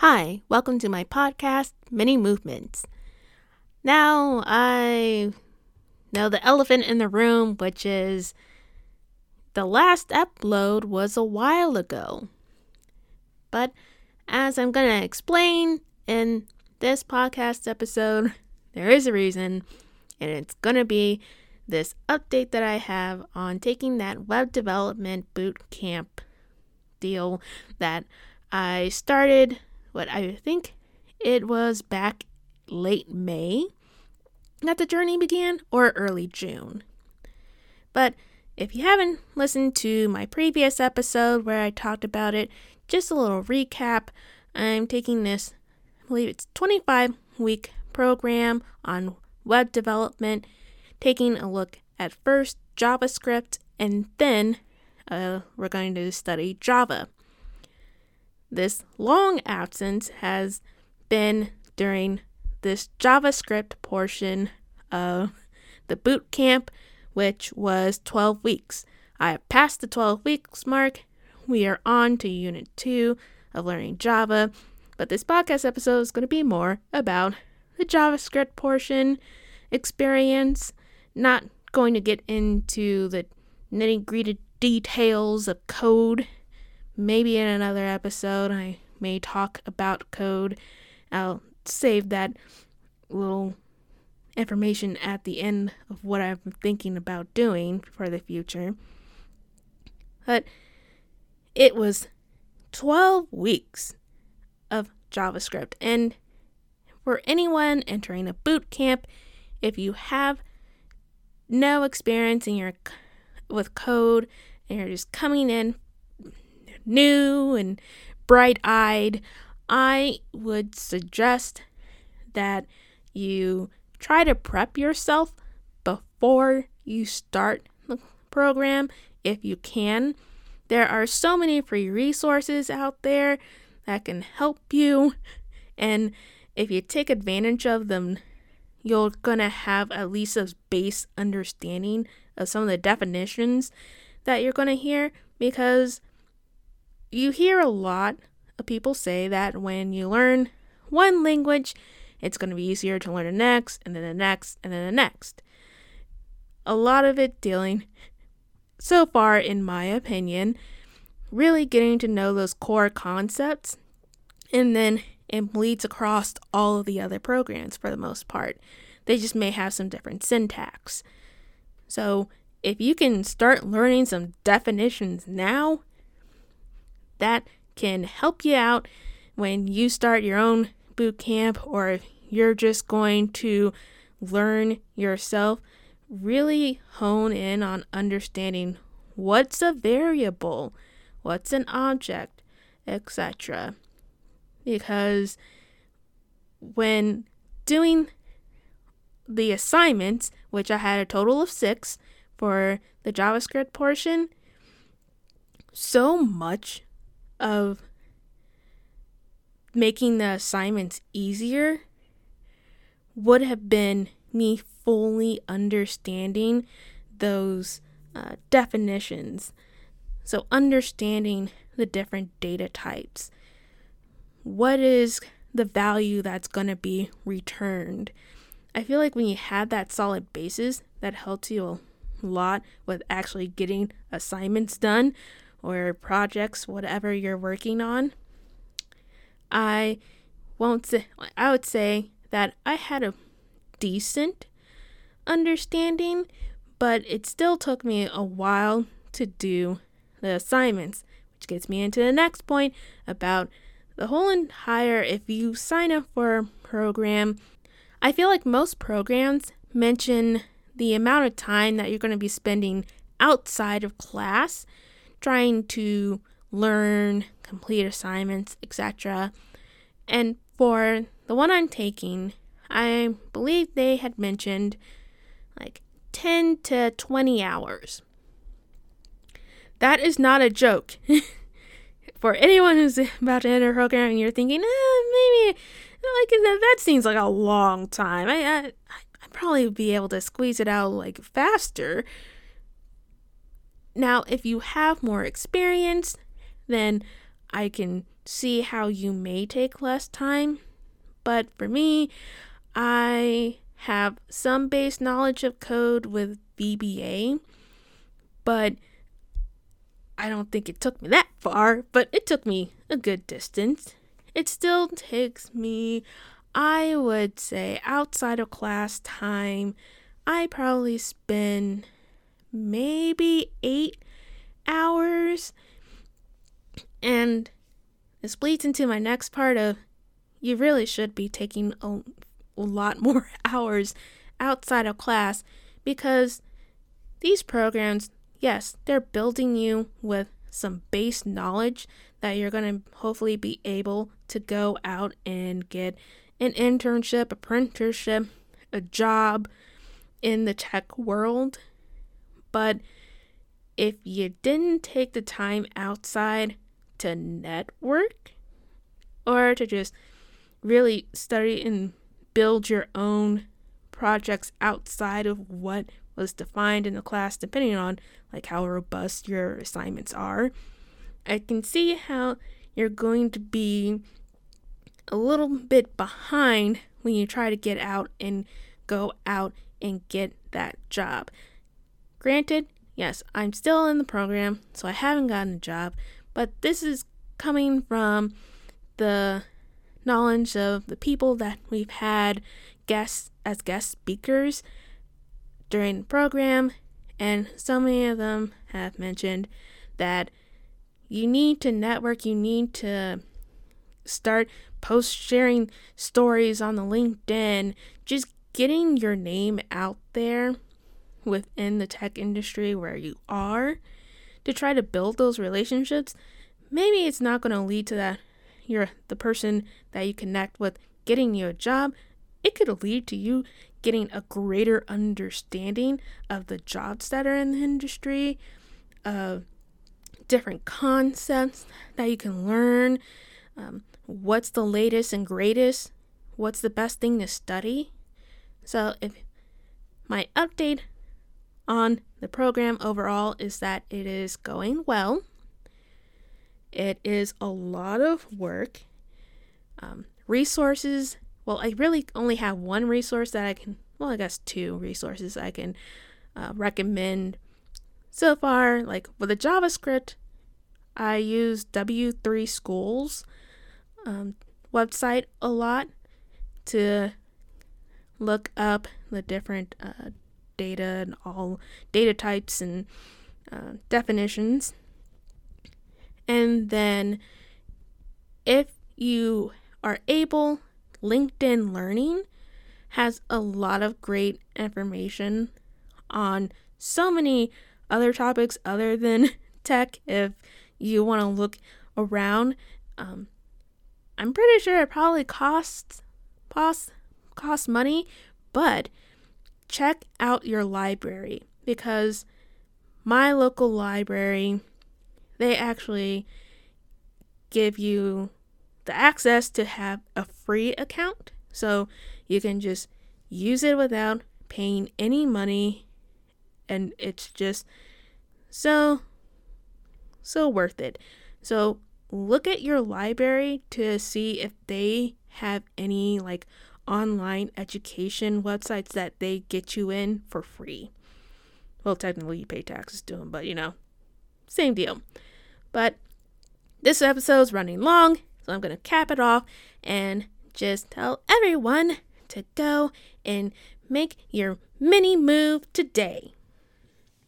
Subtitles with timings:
[0.00, 2.86] Hi, welcome to my podcast, Mini Movements.
[3.82, 5.32] Now, I
[6.12, 8.32] know the elephant in the room, which is
[9.54, 12.28] the last upload was a while ago.
[13.50, 13.72] But
[14.28, 16.46] as I'm going to explain in
[16.78, 18.34] this podcast episode,
[18.74, 19.64] there is a reason,
[20.20, 21.18] and it's going to be
[21.66, 26.20] this update that I have on taking that web development boot camp
[27.00, 27.42] deal
[27.80, 28.04] that
[28.52, 29.58] I started
[29.92, 30.74] what I think
[31.20, 32.24] it was back
[32.68, 33.66] late May
[34.62, 36.82] that the journey began or early June.
[37.92, 38.14] But
[38.56, 42.50] if you haven't listened to my previous episode where I talked about it,
[42.88, 44.08] just a little recap.
[44.54, 45.54] I'm taking this,
[46.04, 50.46] I believe it's 25 week program on web development,
[51.00, 54.56] taking a look at first JavaScript and then
[55.10, 57.08] uh, we're going to study Java.
[58.50, 60.62] This long absence has
[61.08, 62.20] been during
[62.62, 64.50] this JavaScript portion
[64.90, 65.32] of
[65.88, 66.70] the boot camp,
[67.12, 68.86] which was 12 weeks.
[69.20, 71.04] I have passed the 12 weeks mark.
[71.46, 73.16] We are on to Unit 2
[73.54, 74.50] of learning Java,
[74.96, 77.34] but this podcast episode is going to be more about
[77.76, 79.18] the JavaScript portion
[79.70, 80.72] experience,
[81.14, 83.26] not going to get into the
[83.72, 86.26] nitty gritty details of code
[87.00, 90.58] Maybe in another episode, I may talk about code.
[91.12, 92.32] I'll save that
[93.08, 93.54] little
[94.36, 98.74] information at the end of what I'm thinking about doing for the future.
[100.26, 100.42] But
[101.54, 102.08] it was
[102.72, 103.94] 12 weeks
[104.68, 105.74] of JavaScript.
[105.80, 106.16] And
[107.04, 109.06] for anyone entering a boot camp,
[109.62, 110.40] if you have
[111.48, 112.72] no experience in your
[113.48, 114.26] with code
[114.68, 115.76] and you're just coming in
[116.88, 117.80] new and
[118.26, 119.20] bright eyed,
[119.68, 121.62] I would suggest
[122.32, 122.66] that
[123.12, 125.32] you try to prep yourself
[125.84, 127.98] before you start the
[128.30, 128.88] program
[129.24, 130.14] if you can.
[130.68, 133.38] There are so many free resources out there
[133.86, 135.14] that can help you,
[135.76, 136.12] and
[136.54, 138.18] if you take advantage of them,
[138.82, 143.72] you're gonna have at least a base understanding of some of the definitions
[144.24, 146.00] that you're gonna hear because
[147.10, 148.16] you hear a lot
[148.58, 150.50] of people say that when you learn
[150.88, 151.74] one language,
[152.20, 154.86] it's going to be easier to learn the next, and then the next, and then
[154.86, 155.42] the next.
[156.66, 157.84] A lot of it dealing,
[158.78, 160.56] so far, in my opinion,
[161.30, 163.76] really getting to know those core concepts,
[164.52, 168.58] and then it bleeds across all of the other programs for the most part.
[169.04, 171.02] They just may have some different syntax.
[171.86, 172.28] So,
[172.62, 175.80] if you can start learning some definitions now,
[177.18, 178.88] that can help you out
[179.34, 183.72] when you start your own boot camp or you're just going to
[184.20, 185.60] learn yourself.
[186.10, 188.78] Really hone in on understanding
[189.14, 190.74] what's a variable,
[191.22, 192.42] what's an object,
[192.86, 193.74] etc.
[194.64, 195.36] Because
[196.60, 197.26] when
[197.66, 198.08] doing
[199.28, 201.98] the assignments, which I had a total of six
[202.36, 204.30] for the JavaScript portion,
[205.72, 206.82] so much
[207.40, 207.82] of
[209.74, 211.82] making the assignments easier
[213.14, 216.66] would have been me fully understanding
[217.18, 217.80] those
[218.14, 219.52] uh, definitions.
[220.24, 223.30] So, understanding the different data types.
[224.42, 225.20] What is
[225.54, 228.10] the value that's going to be returned?
[228.74, 231.64] I feel like when you have that solid basis, that helps you
[232.22, 235.14] a lot with actually getting assignments done
[235.62, 238.12] or projects, whatever you're working on,
[239.50, 239.98] I
[240.58, 243.14] won't say, I would say that I had a
[243.80, 244.46] decent
[245.26, 246.26] understanding,
[246.78, 249.80] but it still took me a while to do
[250.20, 251.04] the assignments,
[251.34, 252.74] which gets me into the next point
[253.06, 253.48] about
[253.96, 257.36] the whole entire if you sign up for a program.
[258.00, 260.42] I feel like most programs mention
[260.74, 262.84] the amount of time that you're going to be spending
[263.20, 264.64] outside of class
[265.20, 266.20] trying to
[266.50, 269.32] learn, complete assignments, etc.
[270.06, 272.32] And for the one I'm taking,
[272.70, 274.76] I believe they had mentioned
[275.58, 275.82] like
[276.12, 278.02] 10 to 20 hours.
[279.78, 280.96] That is not a joke.
[282.20, 285.58] for anyone who's about to enter a program and you're thinking, eh, maybe
[286.20, 288.28] like that, that seems like a long time.
[288.28, 288.72] I, I
[289.22, 292.04] I'd probably be able to squeeze it out like faster.
[293.98, 296.16] Now, if you have more experience,
[296.68, 297.02] then
[297.50, 300.60] I can see how you may take less time.
[301.24, 302.08] But for me,
[302.76, 303.58] I
[303.88, 307.40] have some base knowledge of code with VBA,
[308.44, 308.74] but
[310.16, 313.94] I don't think it took me that far, but it took me a good distance.
[314.32, 316.04] It still takes me,
[316.54, 319.74] I would say, outside of class time,
[320.24, 321.84] I probably spend
[322.58, 323.96] maybe eight
[324.66, 325.52] hours.
[327.02, 327.50] And
[328.22, 329.76] this bleeds into my next part of
[330.40, 332.00] you really should be taking a,
[332.56, 333.94] a lot more hours
[334.40, 335.42] outside of class
[335.84, 336.42] because
[337.20, 338.10] these programs
[338.40, 341.86] yes, they're building you with some base knowledge
[342.20, 345.96] that you're going to hopefully be able to go out and get
[346.40, 348.26] an internship, apprenticeship,
[348.72, 349.48] a job
[350.22, 351.58] in the tech world.
[352.52, 352.78] But
[353.76, 356.56] if you didn't take the time outside
[356.98, 358.32] to network
[359.26, 359.94] or to just
[360.62, 361.92] really study and
[362.34, 363.46] build your own
[363.92, 365.86] projects outside of what
[366.16, 367.98] was defined in the class depending on
[368.32, 370.50] like how robust your assignments are.
[371.26, 372.36] I can see how
[372.74, 374.00] you're going to be
[375.08, 378.44] a little bit behind when you try to get out and
[378.86, 381.30] go out and get that job.
[382.18, 382.66] Granted,
[382.96, 385.94] yes, I'm still in the program, so I haven't gotten a job,
[386.34, 387.04] but this is
[387.38, 388.34] coming from
[388.96, 389.44] the
[390.04, 392.42] knowledge of the people that we've had
[392.86, 394.62] guests as guest speakers
[395.70, 396.72] during the program,
[397.18, 399.46] and so many of them have mentioned
[399.96, 400.30] that
[401.08, 403.20] you need to network, you need to
[404.04, 404.48] start
[404.80, 407.74] post sharing stories on the LinkedIn,
[408.04, 410.56] just getting your name out there
[411.28, 413.78] within the tech industry where you are
[414.44, 416.14] to try to build those relationships.
[416.70, 418.18] Maybe it's not going to lead to that
[418.68, 421.94] you're the person that you connect with getting you a job.
[422.44, 423.44] It could lead to you
[423.82, 428.38] getting a greater understanding of the jobs that are in the industry,
[429.04, 429.44] of
[430.28, 431.64] different concepts
[431.96, 432.98] that you can learn,
[433.56, 435.92] um, what's the latest and greatest,
[436.36, 437.90] what's the best thing to study.
[438.64, 439.12] So, if
[440.06, 440.80] my update
[441.68, 445.22] on the program overall is that it is going well.
[446.72, 448.80] It is a lot of work.
[449.80, 451.18] Um, resources
[451.48, 455.34] well, I really only have one resource that I can, well, I guess two resources
[455.34, 455.74] I can
[456.36, 457.38] uh, recommend
[458.10, 458.82] so far.
[458.82, 460.16] Like with the JavaScript,
[460.94, 463.24] I use W3 Schools
[464.04, 464.34] um,
[464.74, 465.88] website a lot
[466.66, 467.12] to
[468.18, 470.10] look up the different uh,
[470.58, 471.58] data and all
[471.90, 472.84] data types and
[473.50, 474.74] uh, definitions.
[476.26, 477.18] And then
[478.44, 478.66] if
[478.96, 479.52] you
[479.82, 480.60] are able
[481.02, 482.24] LinkedIn Learning
[482.90, 485.50] has a lot of great information
[486.10, 487.50] on so many
[487.90, 489.30] other topics other than
[489.64, 490.32] tech if
[490.78, 491.56] you want to look
[491.96, 492.56] around.
[492.96, 493.28] Um,
[494.16, 496.02] I'm pretty sure it probably costs
[496.48, 496.90] costs
[497.34, 498.06] costs money,
[498.52, 498.88] but
[499.68, 502.24] check out your library because
[503.04, 504.60] my local library
[505.38, 506.26] they actually
[507.50, 508.30] give you
[508.84, 511.32] the access to have a free account.
[511.52, 511.88] So
[512.26, 512.88] you can just
[513.28, 515.86] use it without paying any money.
[516.68, 517.66] And it's just
[518.50, 519.02] so,
[520.22, 520.98] so worth it.
[521.40, 521.78] So
[522.10, 526.46] look at your library to see if they have any like
[526.88, 530.90] online education websites that they get you in for free.
[531.84, 533.74] Well, technically, you pay taxes to them, but you know,
[534.48, 535.02] same deal.
[535.72, 535.96] But
[536.82, 539.44] this episode's running long, so I'm going to cap it off
[539.84, 542.90] and just tell everyone to go
[543.24, 543.52] and
[543.88, 546.34] make your mini move today.